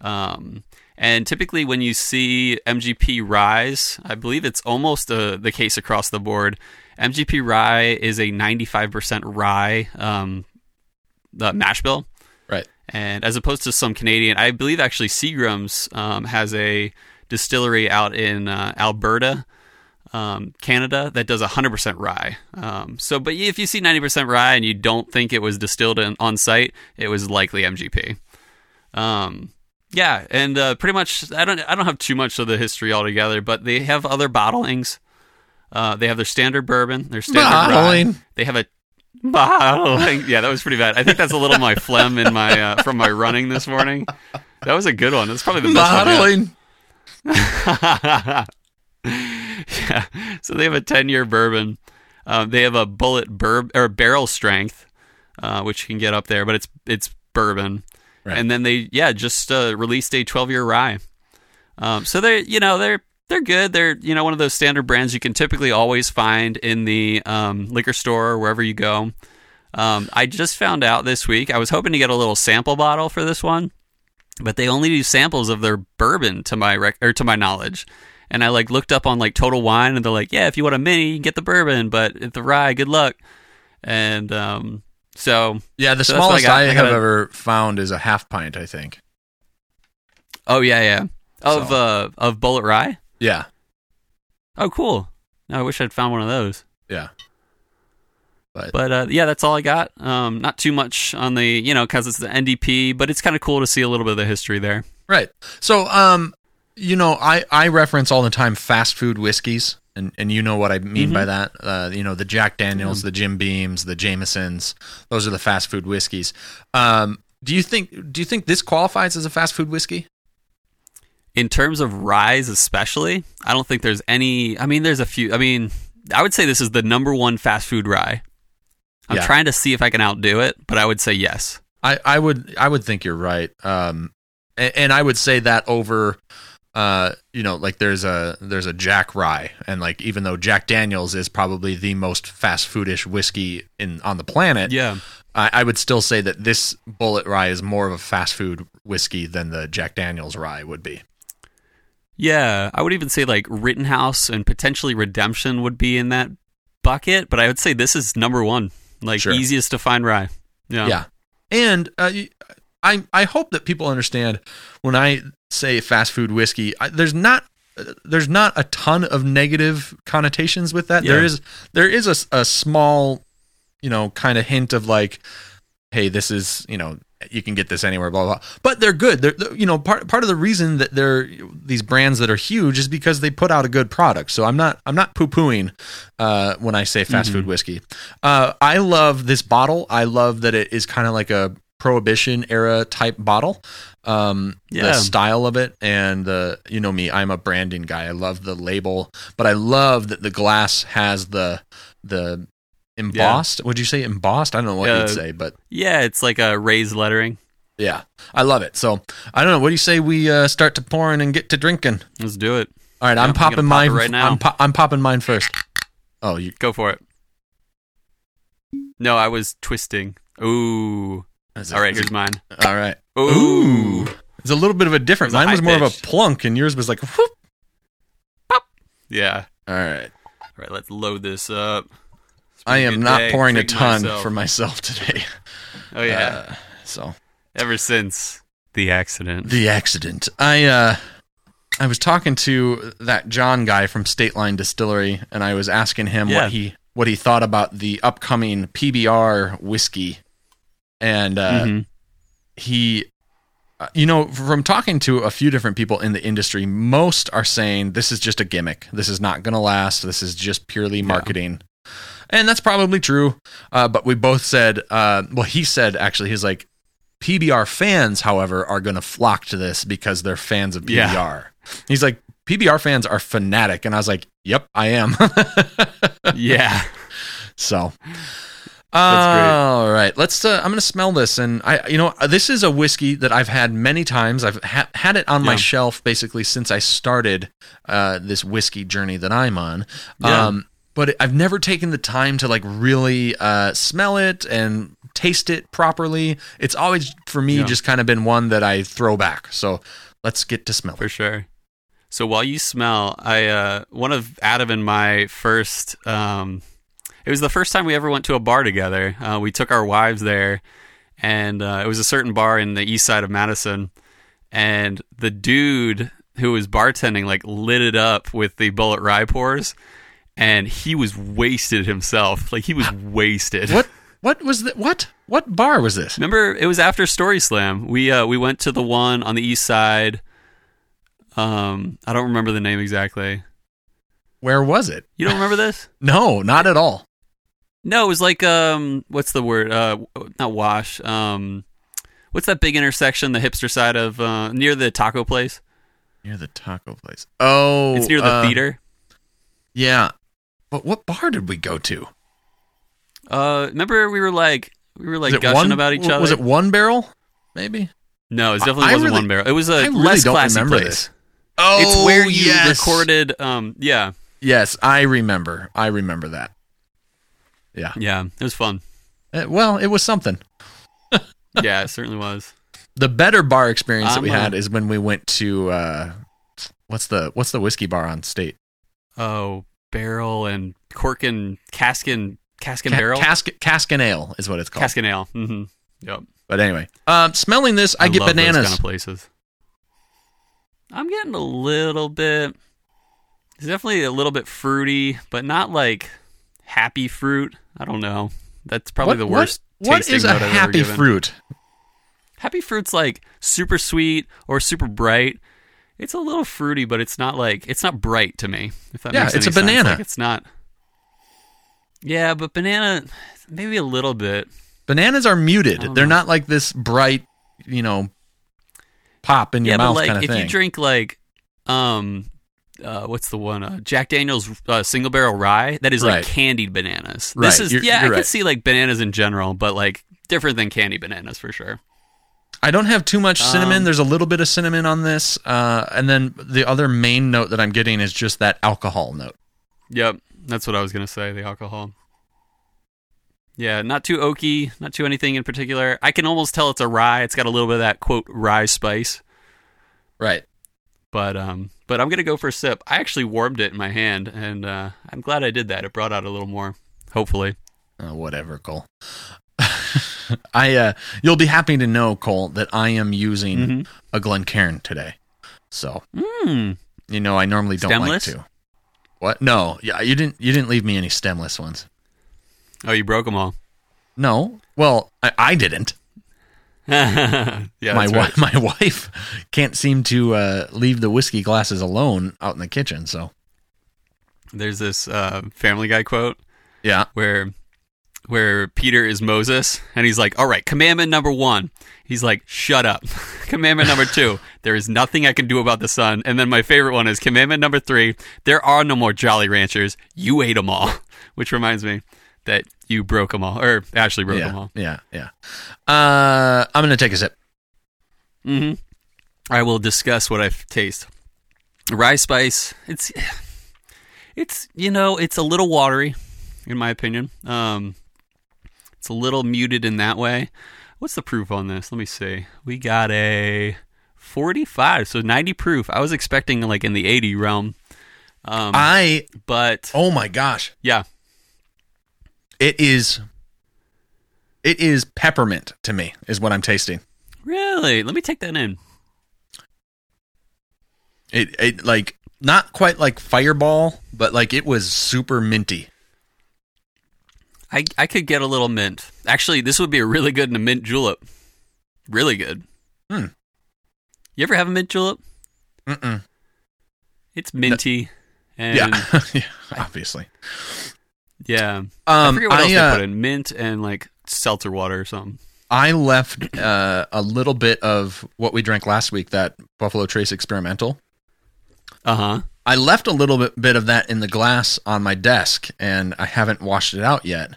[0.00, 0.62] Um,
[0.96, 6.10] and typically, when you see MGP ryes, I believe it's almost uh, the case across
[6.10, 6.58] the board.
[6.98, 10.44] MGP rye is a 95% rye um,
[11.32, 12.06] the mash bill.
[12.48, 12.68] Right.
[12.88, 16.92] And as opposed to some Canadian, I believe actually Seagram's um, has a
[17.28, 19.44] distillery out in uh, Alberta,
[20.12, 22.36] um, Canada, that does 100% rye.
[22.54, 25.98] Um, so, but if you see 90% rye and you don't think it was distilled
[25.98, 28.18] in, on site, it was likely MGP.
[29.94, 32.92] Yeah, and uh, pretty much, I don't, I don't have too much of the history
[32.92, 34.98] altogether, but they have other bottlings.
[35.70, 37.68] Uh, they have their standard bourbon, their standard rye.
[37.68, 38.16] Bottling.
[38.34, 38.66] They have a
[39.22, 40.24] bottling.
[40.26, 40.96] Yeah, that was pretty bad.
[40.96, 44.06] I think that's a little my phlegm in my uh, from my running this morning.
[44.64, 45.28] That was a good one.
[45.28, 46.56] That's probably the best Bottling.
[49.04, 50.06] yeah.
[50.42, 51.78] So they have a ten year bourbon.
[52.26, 54.86] Um, they have a Bulleit burb or barrel strength,
[55.42, 57.82] uh, which you can get up there, but it's it's bourbon.
[58.24, 58.38] Right.
[58.38, 60.98] And then they yeah just uh, released a twelve year rye.
[61.78, 63.72] Um, so they're you know they're they're good.
[63.72, 67.22] They're you know one of those standard brands you can typically always find in the
[67.26, 69.12] um, liquor store or wherever you go.
[69.74, 71.50] Um, I just found out this week.
[71.50, 73.72] I was hoping to get a little sample bottle for this one,
[74.40, 77.86] but they only do samples of their bourbon to my rec- or to my knowledge,
[78.30, 80.62] And I like looked up on like Total Wine, and they're like, "Yeah, if you
[80.62, 83.16] want a mini, you can get the bourbon, but if the rye, good luck."
[83.82, 84.82] And um,
[85.14, 86.48] so Yeah, the So I smallest.
[86.48, 88.56] I, I have gotta- ever found is a half pint.
[88.56, 88.98] I think.
[90.46, 91.06] oh yeah, yeah,
[91.42, 92.98] of So- uh of Bulleit Rye.
[93.20, 93.44] Yeah,
[94.56, 95.08] Oh, cool.
[95.50, 96.64] I wish I'd found one of those.
[96.88, 97.08] yeah.
[98.54, 99.90] But, But uh, yeah, that's all I got.
[100.00, 103.34] Um, not too much on the you know because it's the NDP, but it's kind
[103.34, 104.84] of cool to see a little bit of the history there.
[105.08, 105.28] right.
[105.60, 106.34] So, um,
[106.76, 110.56] you know, I I reference all the time fast food whiskeys, and and you know
[110.56, 111.52] what I mean by that.
[111.60, 114.74] Uh, you know, the Jack Daniels, the Jim Beams, the Jamesons.
[115.08, 116.32] Those are the fast food whiskeys.
[116.72, 120.06] Um, do you think do you think this qualifies as a fast food whiskey?
[121.34, 124.58] In terms of ryes, especially, I don't think there's any.
[124.58, 125.34] I mean, there's a few.
[125.34, 125.70] I mean,
[126.14, 128.22] I would say this is the number one fast food rye.
[129.08, 129.26] I'm Yeah.
[129.26, 131.60] trying to see if I can outdo it, but I would say yes.
[131.82, 133.50] I, I would I would think you're right.
[133.64, 134.12] Um,
[134.56, 136.16] and, and I would say that over,
[136.74, 140.66] uh, you know, like there's a there's a Jack Rye, and like even though Jack
[140.66, 144.98] Daniels is probably the most fast foodish whiskey in on the planet, Yeah.
[145.36, 148.66] I, I would still say that this Bulleit Rye is more of a fast food
[148.84, 151.02] whiskey than the Jack Daniels Rye would be.
[152.16, 156.30] Yeah, I would even say like Rittenhouse and potentially Redemption would be in that
[156.82, 158.70] bucket, but I would say this is number one,
[159.02, 159.32] like Sure.
[159.32, 160.28] easiest to find rye.
[160.68, 161.04] Yeah, Yeah,
[161.50, 162.12] and uh,
[162.82, 164.40] I I hope that people understand
[164.82, 165.22] when I
[165.54, 167.44] say fast food whiskey, I, there's not
[168.04, 171.02] there's not a ton of negative connotations with that.
[171.04, 171.24] There Yeah.
[171.26, 171.40] is
[171.72, 173.22] there is a, a small,
[173.82, 175.18] you know, kind of hint of like,
[175.90, 176.98] hey, this is you know
[177.30, 178.34] you can get this anywhere, blah blah.
[178.34, 178.44] blah.
[178.62, 179.22] But they're good.
[179.22, 182.36] They're they're- you know part part of the reason that they're these brands that are
[182.36, 184.30] huge is because they put out a good product.
[184.30, 185.72] So I'm not I'm not poo pooing
[186.18, 187.80] uh, when I say fast food whiskey.
[188.22, 189.86] Uh, I love this bottle.
[189.90, 193.62] I love that it is kind of like a prohibition era type bottle.
[194.04, 198.04] Um, the style of it and the you know me, I'm a branding guy.
[198.04, 201.62] I love the label, but I love that the glass has the
[202.02, 202.46] the
[202.96, 203.64] embossed.
[203.64, 204.54] Would you say embossed?
[204.54, 207.38] I don't know what Uh, you'd say, but yeah, it's like a raised lettering.
[207.78, 208.02] yeah,
[208.34, 208.76] I love it.
[208.76, 209.00] So
[209.32, 209.58] I don't know.
[209.58, 212.02] What do you say we uh, start to pouring and get to drinking?
[212.20, 212.68] Let's do it.
[213.00, 214.30] All right, Yeah, I'm I'm popping pop mine right now.
[214.30, 215.50] I'm, po- I'm popping mine first.
[216.22, 217.00] Oh, you Go for it.
[218.98, 220.16] No, I was twisting.
[220.42, 221.24] Ooh.
[221.56, 222.30] It- All right, is here's mine.
[222.64, 222.96] all right.
[223.18, 224.06] Ooh.
[224.38, 225.32] It's a little bit of a different.
[225.32, 227.06] It was a Mine was high more of a plunk, and yours was like a
[227.06, 227.30] whoop.
[229.08, 229.44] Yeah.
[229.68, 230.10] All right.
[230.42, 231.86] All right, let's load this up.
[232.66, 233.30] I am not day.
[233.30, 234.22] pouring a ton myself.
[234.22, 235.22] for myself today.
[235.94, 236.46] Oh yeah.
[236.48, 237.14] Uh, so
[237.54, 238.40] Ever since
[238.72, 239.48] the accident.
[239.50, 240.28] the accident.
[240.38, 240.96] I uh
[241.78, 246.08] I was talking to that John guy from State Line Distillery and I was asking
[246.08, 246.42] him Yeah.
[246.44, 250.18] what he what he thought about the upcoming PBR whiskey.
[251.00, 251.86] And uh Mhm.
[252.56, 253.06] he
[253.80, 257.44] uh, you know from talking to a few different people in the industry most are
[257.44, 260.68] saying this is just a gimmick this is not going to last this is just
[260.68, 261.60] purely marketing
[262.30, 263.34] and that's probably true
[263.72, 266.68] uh, but we both said uh, well he said actually he's like
[267.20, 271.42] pbr fans however are going to flock to this because they're fans of pbr Yeah.
[271.88, 275.16] he's like pbr fans are fanatic and i was like yep i am
[276.36, 276.82] yeah.
[277.56, 277.92] So.
[278.94, 280.44] All right, let's.
[280.44, 283.48] Uh, I'm gonna smell this, and I, you know, this is a whiskey that I've
[283.48, 284.44] had many times.
[284.44, 287.50] I've ha- had it on my shelf basically since I started
[287.88, 289.86] uh, this whiskey journey that I'm on.
[290.20, 290.46] Yeah.
[290.46, 295.50] Um, but I've never taken the time to like really uh, smell it and taste
[295.50, 296.38] it properly.
[296.60, 297.64] It's always for me Yeah.
[297.64, 299.52] just kind of been one that I throw back.
[299.52, 299.80] So
[300.22, 301.08] let's get to smell For it.
[301.08, 301.46] sure.
[302.10, 305.96] So while you smell, I uh, one of Adam and my first.
[306.06, 306.62] Um,
[307.24, 309.16] it was the first time we ever went to a bar together.
[309.20, 310.62] Uh, we took our wives there,
[311.22, 313.90] and uh, it was a certain bar in the east side of Madison.
[314.52, 319.74] And the dude who was bartending like lit it up with the Bulleit rye pours,
[320.36, 322.52] and he was wasted himself.
[322.52, 323.70] Like he was wasted.
[323.70, 323.88] What?
[324.20, 324.78] What was that?
[324.78, 325.08] What?
[325.26, 326.16] What bar was this?
[326.16, 327.88] Remember, it was after Story Slam.
[327.88, 330.22] We uh, we went to the one on the east side.
[331.36, 333.42] Um, I don't remember the name exactly.
[334.40, 335.06] Where was it?
[335.18, 335.88] You don't remember this?
[336.00, 337.04] No, not at all.
[337.84, 339.70] No, it was like um, what's the word?
[339.70, 339.98] Uh,
[340.38, 341.00] not wash.
[341.02, 341.64] Um,
[342.32, 343.32] what's that big intersection?
[343.32, 345.60] The hipster side of uh, near the taco place.
[346.24, 347.26] Near the taco place.
[347.38, 348.80] Oh, It's near the uh, theater.
[349.74, 350.12] Yeah,
[350.70, 352.06] but what bar did we go to?
[353.30, 356.20] Uh, remember we were like we were like gushing one, about each other.
[356.20, 357.08] Was it one barrel?
[357.54, 357.90] Maybe.
[358.30, 359.46] No, it definitely I wasn't really- one barrel.
[359.46, 360.82] It was a really less classy place.
[360.84, 361.10] this.
[361.58, 362.80] Oh, It's where you yes.
[362.80, 363.38] recorded.
[363.40, 365.70] Um, yeah, Yes, I remember.
[365.74, 366.50] I remember that.
[367.74, 367.92] Yeah.
[367.96, 368.80] yeah, it was fun.
[369.32, 370.38] Uh, well, it was something.
[371.62, 372.52] yeah, it certainly was.
[372.96, 376.12] The better bar experience that we had is when we went to uh,
[376.86, 378.56] what's the what's the whiskey bar on State?
[379.18, 383.20] Oh, barrel and cork and cask and cask and Ca- barrel.
[383.20, 384.82] Cask cask and ale is what it's called.
[384.82, 385.28] cask and ale.
[385.34, 385.64] Mm-hmm.
[386.06, 386.20] Yep.
[386.46, 388.66] But anyway, um, smelling this, I, get love bananas.
[388.66, 389.28] Kind of places.
[390.92, 392.54] I'm getting a little bit.
[393.56, 396.10] It's definitely a little bit fruity, but not like
[396.64, 397.56] happy fruit.
[397.76, 398.30] I don't know.
[398.66, 399.60] That's probably What- the worst.
[399.78, 401.32] what tasting is a happy fruit?
[402.38, 405.38] Happy fruit's like super sweet or super bright.
[405.98, 408.72] It's a little fruity, but it's not like it's not bright to me.
[408.92, 409.64] If that Yeah, makes it's a sense.
[409.64, 409.90] banana.
[409.90, 410.44] Like, it's not.
[412.02, 413.04] Yeah, but banana,
[413.48, 414.48] maybe a little bit.
[414.86, 415.80] Bananas are muted.
[415.94, 416.16] They're know.
[416.16, 417.24] not like this bright,
[417.64, 418.08] you know,
[419.22, 420.42] pop in your yeah, mouth but like kind of if thing.
[420.42, 421.18] you drink like,
[421.66, 422.26] um,
[422.82, 423.62] uh, what's the one?
[423.62, 425.78] Uh, Jack Daniel's uh, single barrel rye.
[425.82, 426.16] That is Right.
[426.16, 427.32] like candied bananas.
[427.36, 428.16] Right, This is you're- yeah, you're I right.
[428.18, 431.80] could see like bananas in general, but like different than candy bananas for sure.
[432.62, 433.78] I don't have too much cinnamon.
[433.78, 437.30] Um, There's a little bit of cinnamon on this, uh, and then the other main
[437.30, 439.36] note that I'm getting is just that alcohol note.
[439.90, 441.32] Yep, that's what I was gonna say.
[441.32, 441.92] The alcohol.
[443.56, 445.98] Yeah, not too oaky, not too anything in particular.
[446.02, 447.22] I can almost tell it's a rye.
[447.22, 449.22] It's got a little bit of that quote rye spice,
[450.18, 450.42] Right.
[451.12, 452.82] but um, but I'm gonna go for a sip.
[452.86, 455.84] I actually warmed it in my hand, and uh, I'm glad I did that.
[455.84, 456.74] It brought out a little more.
[457.12, 457.56] Hopefully,
[457.98, 458.86] Uh, whatever, Cole.
[460.54, 460.92] I uh,
[461.22, 463.86] you'll be happy to know, Cole, that I am using Mhm.
[464.12, 465.14] a Glencairn today.
[465.70, 466.76] So mm,
[467.08, 468.44] you know, I normally don't like to.
[469.18, 469.40] What?
[469.40, 470.36] No, yeah, you didn't.
[470.38, 471.86] You didn't leave me any stemless ones.
[472.86, 473.54] oh, you broke them all.
[474.16, 474.60] No.
[474.76, 475.94] Well, I, I didn't.
[476.86, 478.36] Yeah, my right.
[478.36, 479.10] my wife
[479.50, 483.06] can't seem to uh, leave the whiskey glasses alone out in the kitchen.
[483.06, 483.30] So
[484.52, 486.38] There's this uh, Family Guy quote
[486.82, 487.52] yeah, where
[488.26, 491.70] where Peter is Moses and he's like, "All right, commandment number 1."
[492.04, 493.04] He's like, "Shut up."
[493.46, 496.22] commandment number 2, there is nothing I can do about the sun.
[496.24, 499.96] And then my favorite one is commandment number 3, there are no more Jolly Ranchers.
[500.14, 500.90] You ate them all.
[501.34, 502.02] Which reminds me
[502.44, 504.70] that you broke them all or Ashley broke them all.
[504.74, 505.28] yeah, yeah.
[505.86, 507.36] Uh, I'm gonna take a sip.
[508.46, 508.78] Mhm.
[509.50, 511.06] I will discuss what I taste.
[511.92, 513.12] Rye spice, it's
[514.36, 516.14] it's you know, it's a little watery
[516.66, 517.30] in my opinion.
[517.46, 517.94] Um
[518.98, 520.50] it's a little muted in that way.
[520.98, 521.92] What's the proof on this?
[521.92, 522.46] Let me see.
[522.64, 523.76] We got a
[524.16, 525.90] 45, so 90 proof.
[525.90, 527.74] I was expecting like in the 80 realm.
[528.46, 531.02] Um I but oh my gosh, yeah.
[532.58, 533.20] It is.
[534.62, 537.00] It is peppermint to me, is what I'm tasting.
[537.44, 538.02] Really?
[538.02, 538.78] Let me take that in.
[541.32, 545.88] It it like not quite like Fireball, but like it was super minty.
[547.72, 549.10] I I could get a little mint.
[549.26, 551.18] Actually, this would be a really good in a mint julep.
[552.08, 552.62] Really good.
[553.10, 553.26] Hmm.
[554.36, 555.18] You ever have a mint julep?
[555.86, 556.22] Mm-mm.
[557.34, 558.08] It's minty.
[558.56, 559.20] And Yeah, yeah.
[559.34, 559.42] yeah,
[559.76, 560.26] obviously.
[560.26, 561.03] I
[561.46, 563.20] Yeah, um, forget what else I, they uh, put in.
[563.20, 565.38] Mint and like seltzer water or something.
[565.70, 570.30] I left uh, a little bit of what we drank last week, that Buffalo Trace
[570.32, 570.98] experimental.
[572.04, 572.40] Uh huh.
[572.66, 576.14] I left a little bit, bit of that in the glass on my desk, and
[576.18, 577.56] I haven't washed it out yet.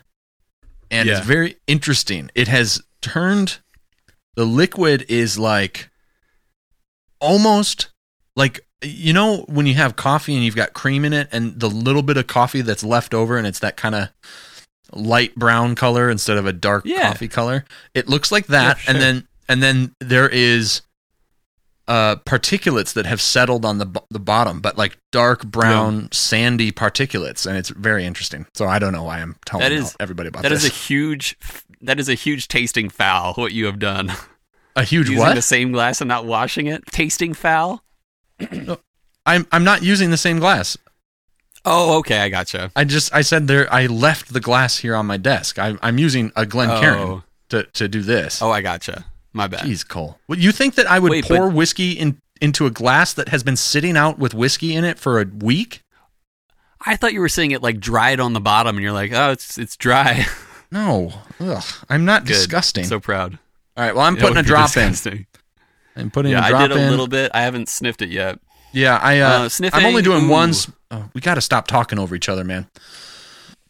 [0.92, 1.18] And Yeah.
[1.20, 2.30] it's very interesting.
[2.36, 3.60] It has turned
[4.36, 5.90] the liquid is like
[7.20, 7.90] almost
[8.36, 11.70] like you know when you have coffee and you've got cream in it, and the
[11.70, 14.10] little bit of coffee that's left over, and it's that kind of
[14.94, 17.10] light brown color instead of a dark Yeah.
[17.10, 17.66] coffee color.
[17.94, 20.82] It looks like that, Yeah, and then and then there is
[21.88, 27.46] uh, particulates that have settled on the the bottom, but like dark brown, sandy particulates,
[27.48, 28.46] and it's very interesting.
[28.56, 30.72] So I don't know why I'm telling That is- everybody about That is this.
[30.72, 31.38] a huge.
[31.82, 33.34] That is a huge tasting foul.
[33.36, 34.12] What you have done
[34.76, 35.36] a, huge using what?
[35.36, 36.84] the same glass and not washing it.
[36.92, 37.84] Tasting foul.
[39.26, 40.78] I'm I'm not using the same glass.
[41.66, 42.20] Oh, okay.
[42.20, 42.72] I gotcha.
[42.76, 45.60] I just I said there I left the glass here on my desk.
[45.60, 47.24] I, I'm using a Glencairn Oh.
[47.50, 48.42] to to do this.
[48.42, 49.06] Oh, I gotcha.
[49.34, 49.62] My bad.
[49.66, 50.18] Jeez, Cole.
[50.28, 53.44] What, you think that I would Wait, pour whiskey in into a glass that has
[53.44, 55.82] been sitting out with whiskey in it for a week?
[56.86, 59.32] I thought you were saying it like dried on the bottom, and you're like, oh,
[59.32, 60.26] it's it's dry.
[60.72, 61.14] No.
[61.40, 61.64] Ugh.
[61.90, 62.34] I'm not Good.
[62.34, 62.84] disgusting.
[62.84, 63.40] So proud.
[63.78, 63.96] All right.
[63.96, 64.94] Well, I'm That putting a drop in.
[65.98, 66.90] I'm putting Yeah, a I drop I did a in.
[66.90, 67.32] little bit.
[67.34, 68.40] I haven't sniffed it yet.
[68.72, 69.20] Yeah, I.
[69.20, 70.30] Uh, Uh, sniffing, I'm only doing ooh.
[70.30, 70.54] one.
[70.92, 72.68] Oh, we got to stop talking over each other, man.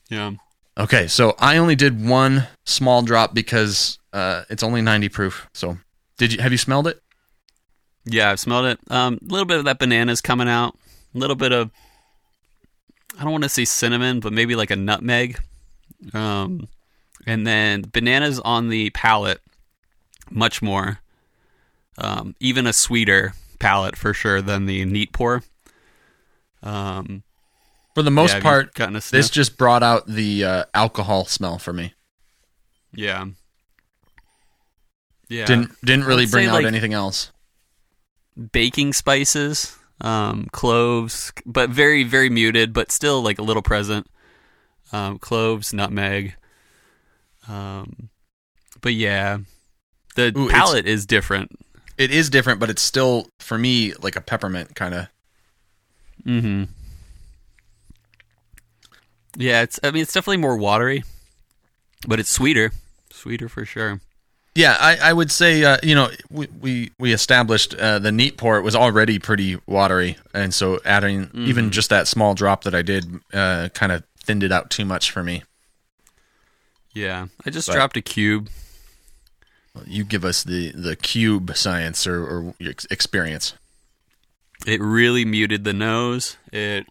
[0.10, 0.32] Yeah.
[0.78, 5.48] Okay, so I only did one small drop because uh, it's only 90 proof.
[5.54, 5.78] So,
[6.18, 7.02] did you have you smelled it?
[8.06, 8.80] Yeah, I've smelled it.
[8.92, 10.78] Um, a little bit of that banana's coming out.
[11.16, 11.72] A little bit of,
[13.20, 15.40] I don't want to say cinnamon, but maybe like a nutmeg.
[16.14, 16.68] Um,
[17.26, 19.42] and then bananas on the palate,
[20.30, 21.00] much more.
[21.98, 25.44] Um, even a sweeter palate for sure than the neat pour.
[26.62, 27.24] Um,
[27.96, 28.76] For the most yeah, part,
[29.12, 31.94] this just brought out the uh, alcohol smell for me.
[32.94, 33.26] yeah,
[35.30, 35.46] yeah.
[35.46, 37.32] Didn't didn't really I'd bring out like- anything else.
[38.52, 44.08] baking spices, um, cloves, but very very muted, but still like a little present.
[44.92, 46.36] Um, cloves, nutmeg.
[47.48, 48.10] Um,
[48.82, 49.40] but yeah,
[50.16, 50.50] the Ooh,
[50.86, 51.52] is different.
[51.98, 55.08] It is different, but it's still for me like a peppermint kind of.
[56.26, 56.64] Mm-hmm.
[59.36, 59.80] Yeah, it's.
[59.84, 61.04] I mean, it's definitely more watery,
[62.08, 62.72] but it's sweeter.
[63.12, 64.02] Sweeter for sure.
[64.56, 68.38] Yeah, I, I would say uh, you know we we, we established uh, the neat
[68.38, 72.82] pour was already pretty watery, and so adding even just that small drop that I
[72.82, 75.44] did uh, kind of thinned it out too much for me.
[76.94, 78.50] Yeah, I just But- dropped a cube.
[79.86, 82.54] You give us the the cube science or, or
[82.90, 83.54] experience.
[84.66, 86.38] It really muted the nose.
[86.52, 86.88] It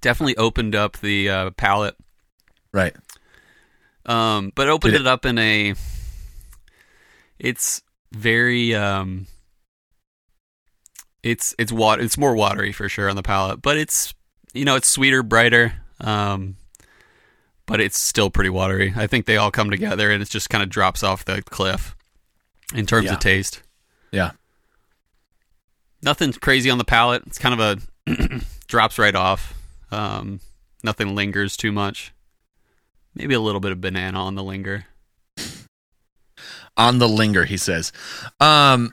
[0.00, 1.96] definitely opened up the uh, palate,
[2.72, 2.94] Right.
[4.06, 5.74] um, but opened Did it, up in a.
[7.38, 8.74] It's very.
[8.74, 9.26] Um,
[11.22, 12.02] it's it's water.
[12.02, 14.14] It's more watery for sure on the palate, but it's
[14.52, 15.74] you know it's sweeter, brighter.
[16.00, 16.56] Um,
[17.66, 18.92] but it's still pretty watery.
[18.96, 21.96] I think they all come together and it just kind of drops off the cliff
[22.74, 23.14] in terms Yeah.
[23.14, 23.62] of taste.
[24.12, 24.32] Yeah.
[26.02, 27.22] Nothing crazy on the palate.
[27.26, 29.54] It's kind of a drops right off.
[29.90, 30.40] Um,
[30.82, 32.12] nothing lingers too much.
[33.14, 34.86] Maybe a little bit of banana on the linger.
[36.76, 37.92] on the linger he says
[38.40, 38.92] um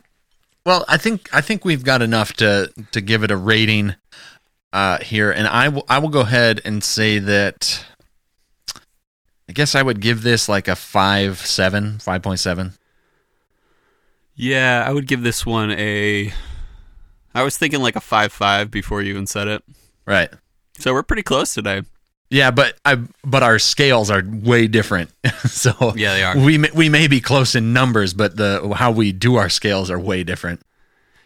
[0.67, 3.95] well i think i think we've got enough to to give it a rating
[4.73, 7.85] uh here and i will i will go ahead and say that
[9.49, 12.73] i guess i would give this like a 5 7 5.7
[14.35, 16.33] Yeah, I would give this one a.
[17.33, 19.63] I was thinking like a five five before you even said it.
[20.05, 20.29] right
[20.79, 21.83] So we're pretty close today.
[22.29, 25.11] yeah but i but our scales are way different
[25.47, 26.37] so Yeah, they are.
[26.39, 29.89] we may, we may be close in numbers but the how we do our scales
[29.91, 30.61] are way different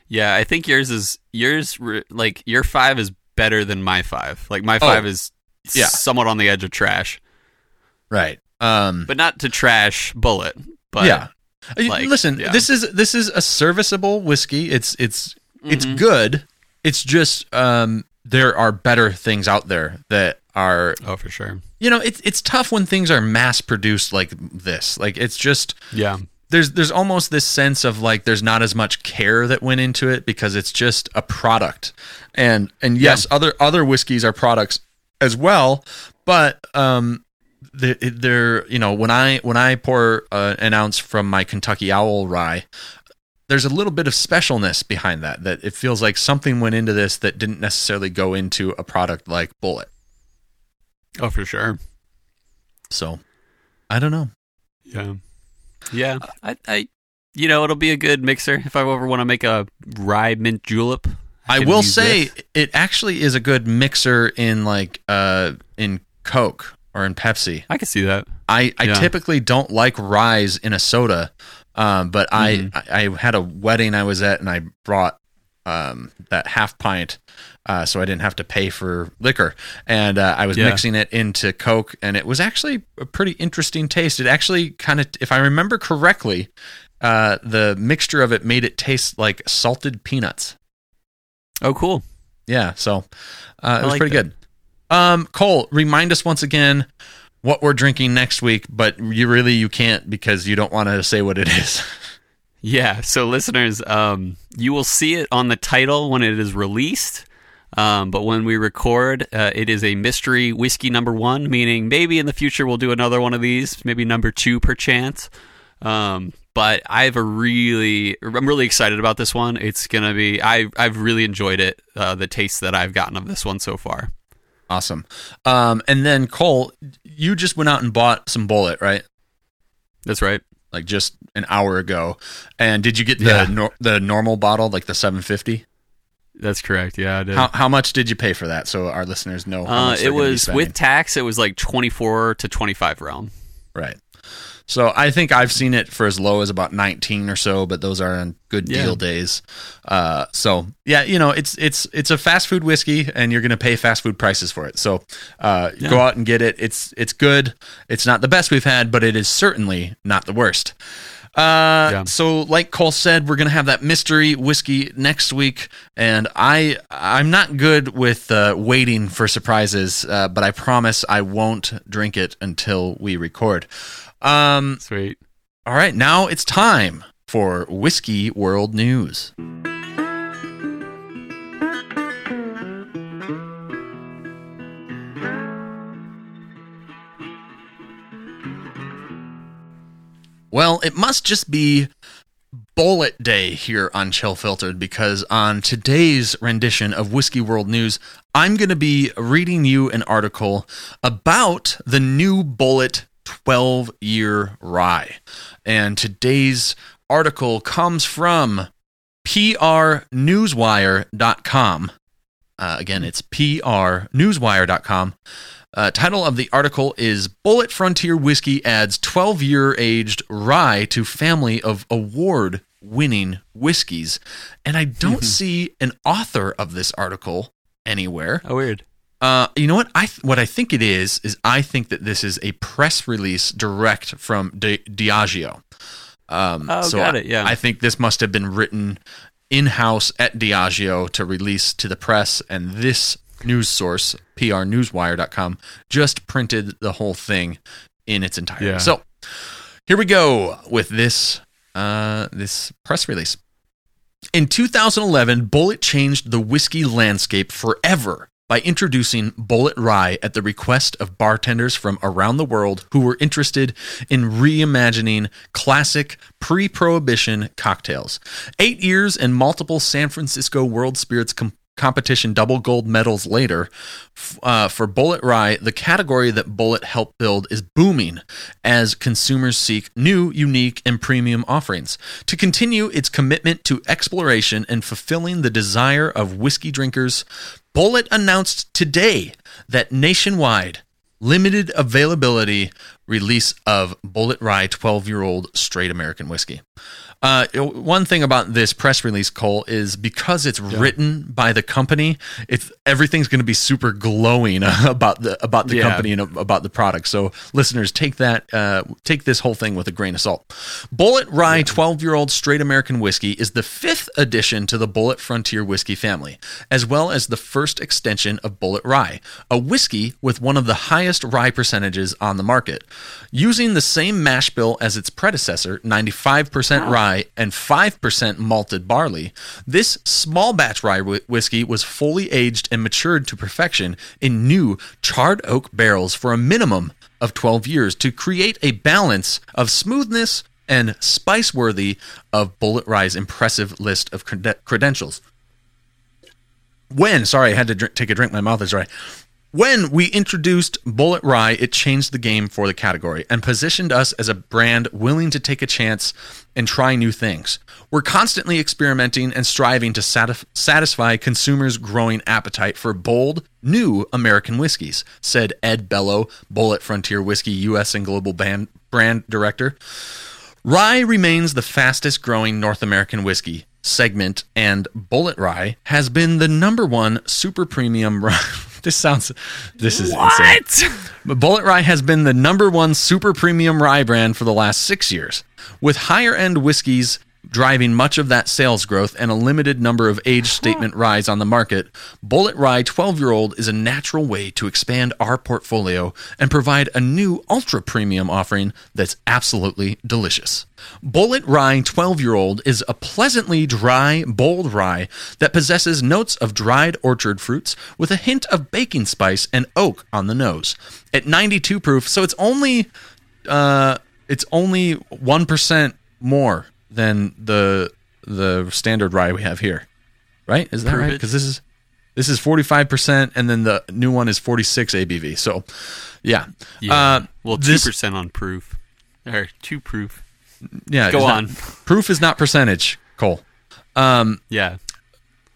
[0.07, 1.77] Yeah, I think yours is yours
[2.09, 4.45] like your five is better than my five.
[4.49, 5.31] Like my Oh, five is
[5.73, 5.85] yeah.
[5.87, 7.21] somewhat on the edge of trash,
[8.09, 10.53] right um but not to trash Bulleit.
[10.91, 11.27] But yeah.
[11.77, 12.51] Uh, like, Listen, yeah.
[12.51, 14.71] this is this is a serviceable whiskey.
[14.71, 15.95] It's it's it's Mm-hmm.
[15.95, 16.47] good.
[16.83, 21.59] It's just um there are better things out there that are oh for sure.
[21.79, 24.97] you know, it's it's tough when things are mass produced like this.
[24.99, 26.17] Like it's just Yeah,
[26.49, 30.09] there's there's almost this sense of like there's not as much care that went into
[30.09, 31.91] it because it's just a product.
[32.33, 34.79] And and yes, other other whiskeys are products
[35.21, 35.83] as well,
[36.25, 37.23] but um
[37.73, 41.91] they- they're you know when I when I pour uh, an ounce from my Kentucky
[41.91, 42.65] Owl rye,
[43.49, 45.43] there's a little bit of specialness behind that.
[45.43, 49.27] That it feels like something went into this that didn't necessarily go into a product
[49.27, 49.85] like Bulleit.
[51.19, 51.79] oh for sure.
[52.89, 53.19] So
[53.89, 54.29] I don't know.
[54.83, 55.15] Yeah,
[55.91, 56.17] yeah.
[56.43, 56.87] I, I,
[57.33, 59.67] you know, it'll be a good mixer if I ever want to make a
[59.97, 61.07] rye mint julep.
[61.47, 62.43] I can will say this.
[62.53, 67.65] it actually is a good mixer in like uh in Coke or in Pepsi.
[67.69, 68.25] I can see that.
[68.49, 68.93] I, I Yeah.
[68.95, 71.31] typically don't like ryes in a soda,
[71.75, 72.71] um, but Mhm.
[72.73, 75.19] I, I I had a wedding I was at and I brought
[75.67, 77.17] um, that half pint,
[77.65, 79.55] uh, so I didn't have to pay for liquor,
[79.87, 80.65] and uh, I was Yeah.
[80.69, 84.19] mixing it into Coke, and it was actually a pretty interesting taste.
[84.19, 86.49] It actually kind of, if I remember correctly,
[87.01, 90.57] uh, the mixture of it made it taste like salted peanuts.
[91.61, 92.03] Oh, cool.
[92.47, 93.05] Yeah, so
[93.63, 94.23] uh, it was like pretty that.
[94.23, 94.33] good.
[94.89, 96.85] Um, Cole, remind us once again
[97.41, 101.01] what we're drinking next week, but you really you can't because you don't want to
[101.03, 101.81] say what it is.
[102.61, 103.01] Yeah.
[103.01, 107.25] So, listeners, um, you will see it on the title when it is released.
[107.77, 112.19] Um, but when we record, uh, it is a mystery whiskey number one, meaning maybe
[112.19, 115.29] in the future we'll do another one of these, maybe number two per chance.
[115.81, 119.57] Um, but I have a really, I'm really excited about this one.
[119.57, 121.81] It's gonna be, I, I've really enjoyed it.
[121.95, 124.11] Uh, the taste that I've gotten of this one so far.
[124.69, 125.05] awesome.
[125.43, 126.71] Um, and then Cole,
[127.03, 129.03] you just went out and bought some Bulleit, right?
[130.05, 130.39] That's right.
[130.71, 132.17] Like just an hour ago.
[132.57, 133.47] And did you get the Yeah.
[133.49, 135.65] nor- the normal bottle, like the 750?
[136.39, 136.97] That's correct.
[136.97, 137.35] Yeah, I did.
[137.35, 138.67] How how much did you pay for that?
[138.67, 139.65] So our listeners know.
[139.65, 141.17] How uh, much they're it gonna be was with tax.
[141.17, 143.31] It was like 24 to 25 realm.
[143.73, 143.95] Right.
[144.67, 147.81] So I think I've seen it for as low as about 19 or so, but
[147.81, 148.81] those are on good Yeah.
[148.83, 149.43] deal days.
[149.87, 153.57] Uh, so yeah, you know, it's it's it's a fast food whiskey, and you're gonna
[153.57, 154.79] pay fast food prices for it.
[154.79, 155.03] So
[155.39, 156.55] uh, go out and get it.
[156.57, 157.53] It's it's good.
[157.89, 160.73] It's not the best we've had, but it is certainly not the worst.
[161.35, 162.03] Uh, Yeah.
[162.05, 165.67] so like Cole said, we're gonna have that mystery whiskey next week,
[165.97, 171.21] and I I'm not good with uh, waiting for surprises, uh, but I promise I
[171.21, 173.67] won't drink it until we record.
[174.21, 175.17] Um, Sweet.
[175.65, 179.33] all right, now it's time for whiskey world news.
[190.55, 191.89] Well, it must just be
[192.77, 197.99] Bulleit Day here on Chill Filtered because on today's rendition of Whiskey World News,
[198.33, 200.65] I'm going to be reading you an article
[201.03, 205.17] about the new Bulleit 12 year rye.
[205.65, 206.73] And today's
[207.09, 208.69] article comes from
[209.27, 211.91] prnewswire.com.
[212.57, 215.15] Uh, again, it's prnewswire.com.
[215.75, 221.03] Uh, title of the article is Bulleit Frontier Whiskey adds 12 year aged rye to
[221.03, 224.19] family of award winning whiskeys.
[224.63, 227.53] And I don't see an author of this article
[227.85, 228.41] anywhere.
[228.45, 228.85] Oh, weird.
[229.21, 229.89] Uh, you know what?
[229.95, 233.07] I th- what I think it is is I think that this is a press
[233.07, 235.61] release direct from Di- Diageo.
[236.29, 237.43] Um, Oh, so got I- it, yeah.
[237.45, 238.97] I think this must have been written
[239.49, 245.57] in house at Diageo to release to the press, and this news source, prnewswire.com,
[245.89, 247.57] just printed the whole thing
[248.05, 248.65] in its entirety.
[248.65, 248.77] Yeah.
[248.77, 249.01] So
[249.87, 251.41] here we go with this
[251.73, 253.37] uh, this press release.
[254.33, 260.95] In 2011, Bulleit changed the whiskey landscape forever by introducing Bulleit Rye at the request
[260.99, 263.73] of bartenders from around the world who were interested
[264.09, 268.19] in reimagining classic pre prohibition cocktails.
[268.59, 273.69] Eight years and multiple San Francisco World Spirits com- competition double gold medals later,
[274.43, 278.19] uh, for Bulleit Rye, the category that Bulleit helped build is booming
[278.63, 281.97] as consumers seek new, unique, and premium offerings.
[282.27, 287.25] To continue its commitment to exploration and fulfilling the desire of whiskey drinkers,
[287.75, 289.33] Bulleit announced today
[289.67, 290.79] that nationwide
[291.19, 292.71] limited availability
[293.07, 296.61] release of Bulleit Rye 12 year old straight American whiskey.
[297.25, 302.19] Uh, one thing about this press release, Cole, is because it's written by the company,
[302.47, 305.89] it's everything's going to be super glowing about the about the Yeah.
[305.89, 307.07] company and about the product.
[307.07, 310.47] So, listeners, take that uh, take this whole thing with a grain of salt.
[310.95, 315.17] Bulleit Rye 12 year old straight American whiskey is the fifth addition to the Bulleit
[315.19, 316.37] Frontier whiskey family,
[316.69, 320.91] as well as the first extension of Bulleit Rye, a whiskey with one of the
[320.93, 322.83] highest rye percentages on the market.
[323.31, 329.33] Using the same mash bill as its predecessor, 95% rye and 5% malted barley,
[329.65, 334.77] this small batch rye whi- whiskey was fully aged and matured to perfection in new
[335.01, 340.43] charred oak barrels for a minimum of 12 years to create a balance of smoothness
[340.67, 341.97] and spice worthy
[342.33, 345.21] of Bulleit Rye's impressive list of crede- credentials.
[346.93, 348.31] When sorry i had to drink, take a drink.
[348.31, 348.87] My mouth is dry
[349.55, 354.11] when we introduced Bulleit rye it changed the game for the category and positioned us
[354.13, 356.13] as a brand willing to take a chance
[356.57, 357.57] and try new things
[357.89, 364.57] we're constantly experimenting and striving to satisf- satisfy consumers growing appetite for bold new american
[364.57, 369.77] whiskeys said ed bello Bulleit frontier whiskey us and global band, brand director
[370.65, 376.47] Rye remains the fastest growing North American whiskey segment, and Bulleit Rye has been the
[376.47, 378.39] number one super premium rye.
[378.85, 379.31] This sounds,
[379.75, 380.91] this is insane.
[381.25, 384.83] But Bulleit Rye has been the number one super premium rye brand for the last
[384.83, 385.43] six years,
[385.81, 387.17] with higher end whiskeys
[387.55, 391.39] driving much of that sales growth and a limited number of age statement ryes on
[391.39, 391.87] the market.
[392.21, 396.89] Bulleit Rye 12 year old is a natural way to expand our portfolio and provide
[396.93, 400.65] a new ultra premium offering that's absolutely delicious.
[401.01, 405.07] Bulleit Rye 12 year old is a pleasantly dry, bold rye
[405.39, 410.05] that possesses notes of dried orchard fruits with a hint of baking spice and oak
[410.11, 410.75] on the nose.
[411.13, 412.91] At 92 proof, so it's only
[413.47, 416.65] uh, it's only one percent more
[416.95, 417.91] than the
[418.25, 419.87] the standard rye we have here,
[420.47, 420.67] right?
[420.71, 421.11] Is that Prove right?
[421.11, 421.61] Because this is
[422.15, 425.37] this is forty five percent, and then the new one is forty six ABV.
[425.37, 425.63] So,
[426.23, 426.47] yeah,
[426.81, 426.93] Yeah.
[426.93, 428.75] Uh, well, two percent on proof,
[429.25, 430.23] or two proof.
[430.89, 431.11] yeah.
[431.11, 431.47] Go it's not- on.
[431.85, 433.41] proof is not percentage, Cole.
[433.95, 434.77] Um, Yeah.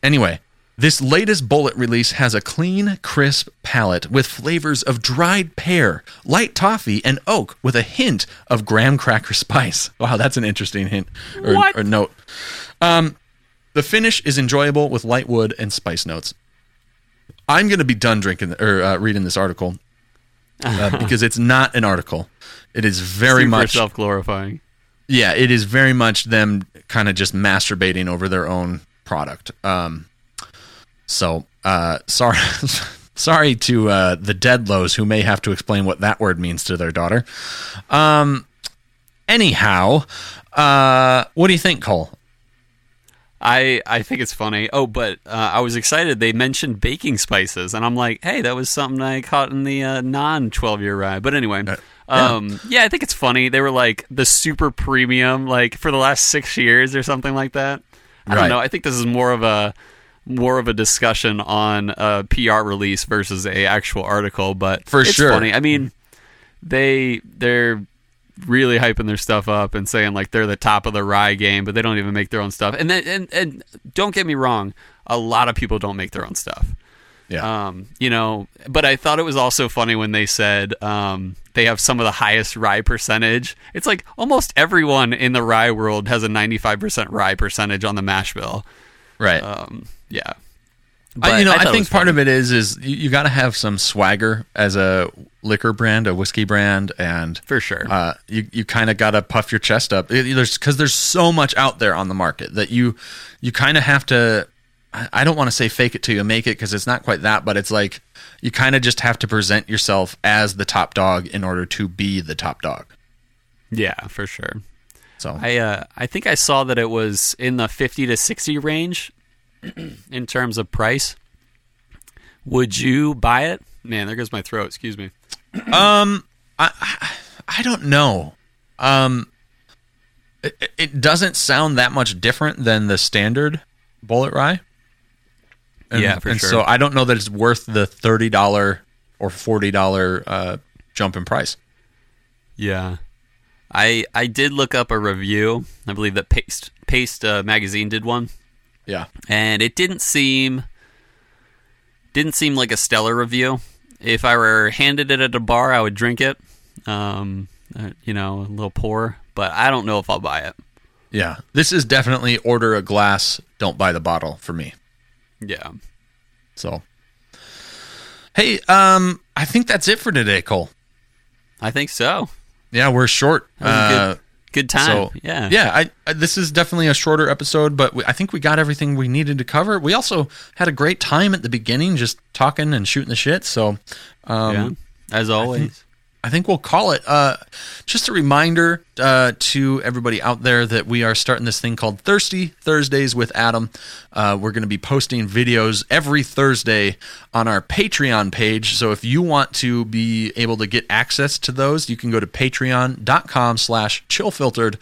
[0.04, 0.40] anyway,
[0.80, 6.56] This latest Bulleit release has a clean, crisp palate with flavors of dried pear, light
[6.56, 9.90] toffee, and oak with a hint of graham cracker spice.
[10.00, 11.10] Wow, that's an interesting hint
[11.44, 12.14] or, or note.
[12.82, 13.18] Um,
[13.74, 16.34] the finish is enjoyable with light wood and spice notes.
[17.50, 19.76] I'm going to be done drinking or uh, reading this article
[20.64, 22.30] uh, because it's not an article.
[22.74, 24.62] It is very Super much self-glorifying.
[25.10, 29.52] yeah, it is very much them kind of just masturbating over their own product.
[29.62, 30.06] Um,
[31.10, 32.38] so uh, sorry,
[33.16, 36.78] sorry to uh, the Deadlows who may have to explain what that word means to
[36.78, 37.26] their daughter.
[37.90, 38.46] Um,
[39.28, 40.04] anyhow,
[40.54, 42.12] uh, what do you think, Cole?
[43.42, 44.70] I I think it's funny.
[44.74, 46.20] Oh, but uh, I was excited.
[46.20, 49.84] They mentioned baking spices, and I'm like, hey, that was something I caught in the
[49.84, 51.24] uh, non 12 year ride.
[51.24, 51.64] But anyway,
[52.10, 53.48] um, yeah, I think it's funny.
[53.48, 57.54] They were like the super premium, like for the last six years or something like
[57.54, 57.82] that.
[58.28, 58.42] I Right.
[58.42, 58.60] don't know.
[58.60, 59.74] I think this is more of a
[60.26, 64.54] more of a discussion on a PR release versus a actual article.
[64.56, 65.32] But For it's sure.
[65.32, 65.54] funny.
[65.54, 65.92] I mean,
[66.62, 67.84] they they're
[68.46, 71.66] really hyping their stuff up and saying like they're the top of the rye game,
[71.66, 72.76] but they don't even make their own stuff.
[72.78, 73.64] And then and, and
[73.94, 74.74] don't get me wrong,
[75.08, 76.68] a lot of people don't make their own stuff.
[77.28, 77.68] Yeah.
[77.68, 81.66] Um, you know, but I thought it was also funny when they said um, they
[81.66, 83.56] have some of the highest rye percentage.
[83.76, 88.02] It's like almost everyone in the rye world has a 95% rye percentage on the
[88.02, 88.66] mash bill.
[89.20, 89.44] right.
[89.44, 90.34] Um, yeah.
[91.22, 92.12] I, you know, I, it think part funny.
[92.12, 95.10] of it is is you, you got to have some swagger as a
[95.42, 97.84] liquor brand, a whiskey brand, and For sure.
[97.90, 100.12] uh, you you kind of got to puff your chest up.
[100.12, 102.96] It- there's because there's so much out there on the market that you
[103.42, 104.48] you kind of have to.
[104.94, 107.04] I I don't want to say fake it till you make it because it's not
[107.04, 108.02] quite that, but it's like
[108.40, 111.88] you kind of just have to present yourself as the top dog in order to
[111.88, 112.86] be the top dog.
[113.72, 114.62] yeah, for sure.
[115.18, 118.58] So I uh, I think I saw that it was in the 50 to 60
[118.60, 119.12] range
[120.12, 121.16] in terms of price.
[122.46, 123.62] Would you buy it?
[123.84, 124.66] Man, there goes my throat.
[124.68, 125.12] Excuse me.
[125.74, 126.26] Um,
[126.60, 126.72] I
[127.48, 128.36] I- don't know.
[128.78, 129.32] Um,
[130.44, 133.62] it, it doesn't sound that much different than the standard
[134.06, 134.60] Bulleit rye.
[135.92, 136.50] And, Yeah, for and sure.
[136.50, 138.82] So I don't know that it's worth the thirty dollar
[139.18, 140.58] or forty dollar uh,
[140.94, 141.58] jump in price.
[142.56, 142.98] Yeah.
[143.72, 145.66] I I did look up a review.
[145.88, 148.30] I believe that Paste Paste uh, magazine did one,
[148.90, 150.64] Yeah, and it didn't seem
[152.14, 153.60] didn't seem like a stellar review.
[154.02, 156.38] If I were handed it at a bar, I would drink it.
[156.88, 160.56] Um, uh, you know, a little pour, but I don't know if I'll buy it.
[161.12, 161.36] yeah.
[161.54, 164.74] This is definitely order a glass, don't buy the bottle for me.
[165.40, 165.72] Yeah.
[166.56, 166.82] So,
[168.36, 170.70] hey, um, I think that's it for today, Cole.
[171.62, 172.30] I think so.
[172.72, 173.50] Yeah, we're short.
[173.60, 174.16] That was a Uh,
[174.52, 174.86] good, time.
[174.86, 175.50] So yeah.
[175.52, 175.72] yeah.
[175.74, 178.96] I, I this is definitely a shorter episode, but we, I think we got everything
[178.96, 179.80] we needed to cover.
[179.80, 183.44] We also had a great time at the beginning, just talking and shooting the shit.
[183.44, 183.78] So,
[184.26, 184.70] um, yeah.
[185.12, 185.84] As always.
[186.22, 187.02] I think we'll call it.
[187.08, 187.38] Uh,
[187.86, 192.02] just a reminder uh, to everybody out there that we are starting this thing called
[192.02, 193.70] Thirsty Thursdays with Adam.
[194.12, 196.98] Uh, we're going to be posting videos every Thursday
[197.34, 198.74] on our Patreon page.
[198.74, 202.20] So if you want to be able to get access to those, you can go
[202.20, 204.76] to patreon.com slash chillfiltered.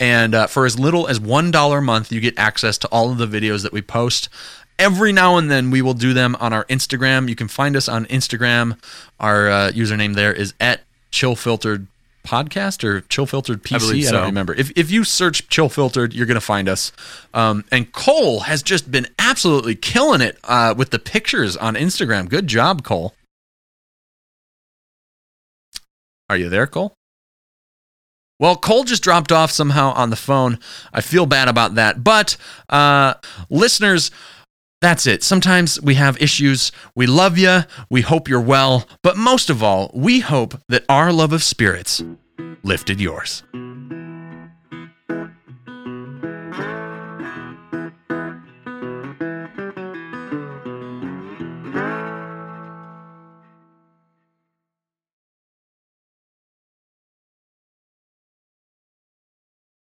[0.00, 3.18] And uh, for as little as $1 a month, you get access to all of
[3.18, 4.28] the videos that we post
[4.80, 7.28] every now and then we will do them on our Instagram.
[7.28, 8.82] You can find us on Instagram.
[9.20, 11.86] Our uh, username there is at Chill Filtered
[12.24, 13.74] Podcast or Chill Filtered PC.
[13.74, 14.24] I, believe don't so.
[14.24, 14.54] remember.
[14.54, 16.92] If if you search Chill Filtered, you're gonna find us.
[17.32, 22.28] Um, and Cole has just been absolutely killing it uh, with the pictures on Instagram.
[22.28, 23.14] Good job, Cole.
[26.28, 26.94] Are you there, Cole?
[28.38, 30.58] Well, Cole just dropped off somehow on the phone.
[30.94, 32.02] I feel bad about that.
[32.02, 32.38] But
[32.70, 33.14] uh,
[33.50, 34.10] listeners,
[34.80, 35.22] that's it.
[35.22, 36.72] Sometimes we have issues.
[36.94, 37.60] We love you.
[37.90, 38.88] We hope you're well.
[39.02, 42.02] But most of all, we hope that our love of spirits
[42.62, 43.42] lifted yours.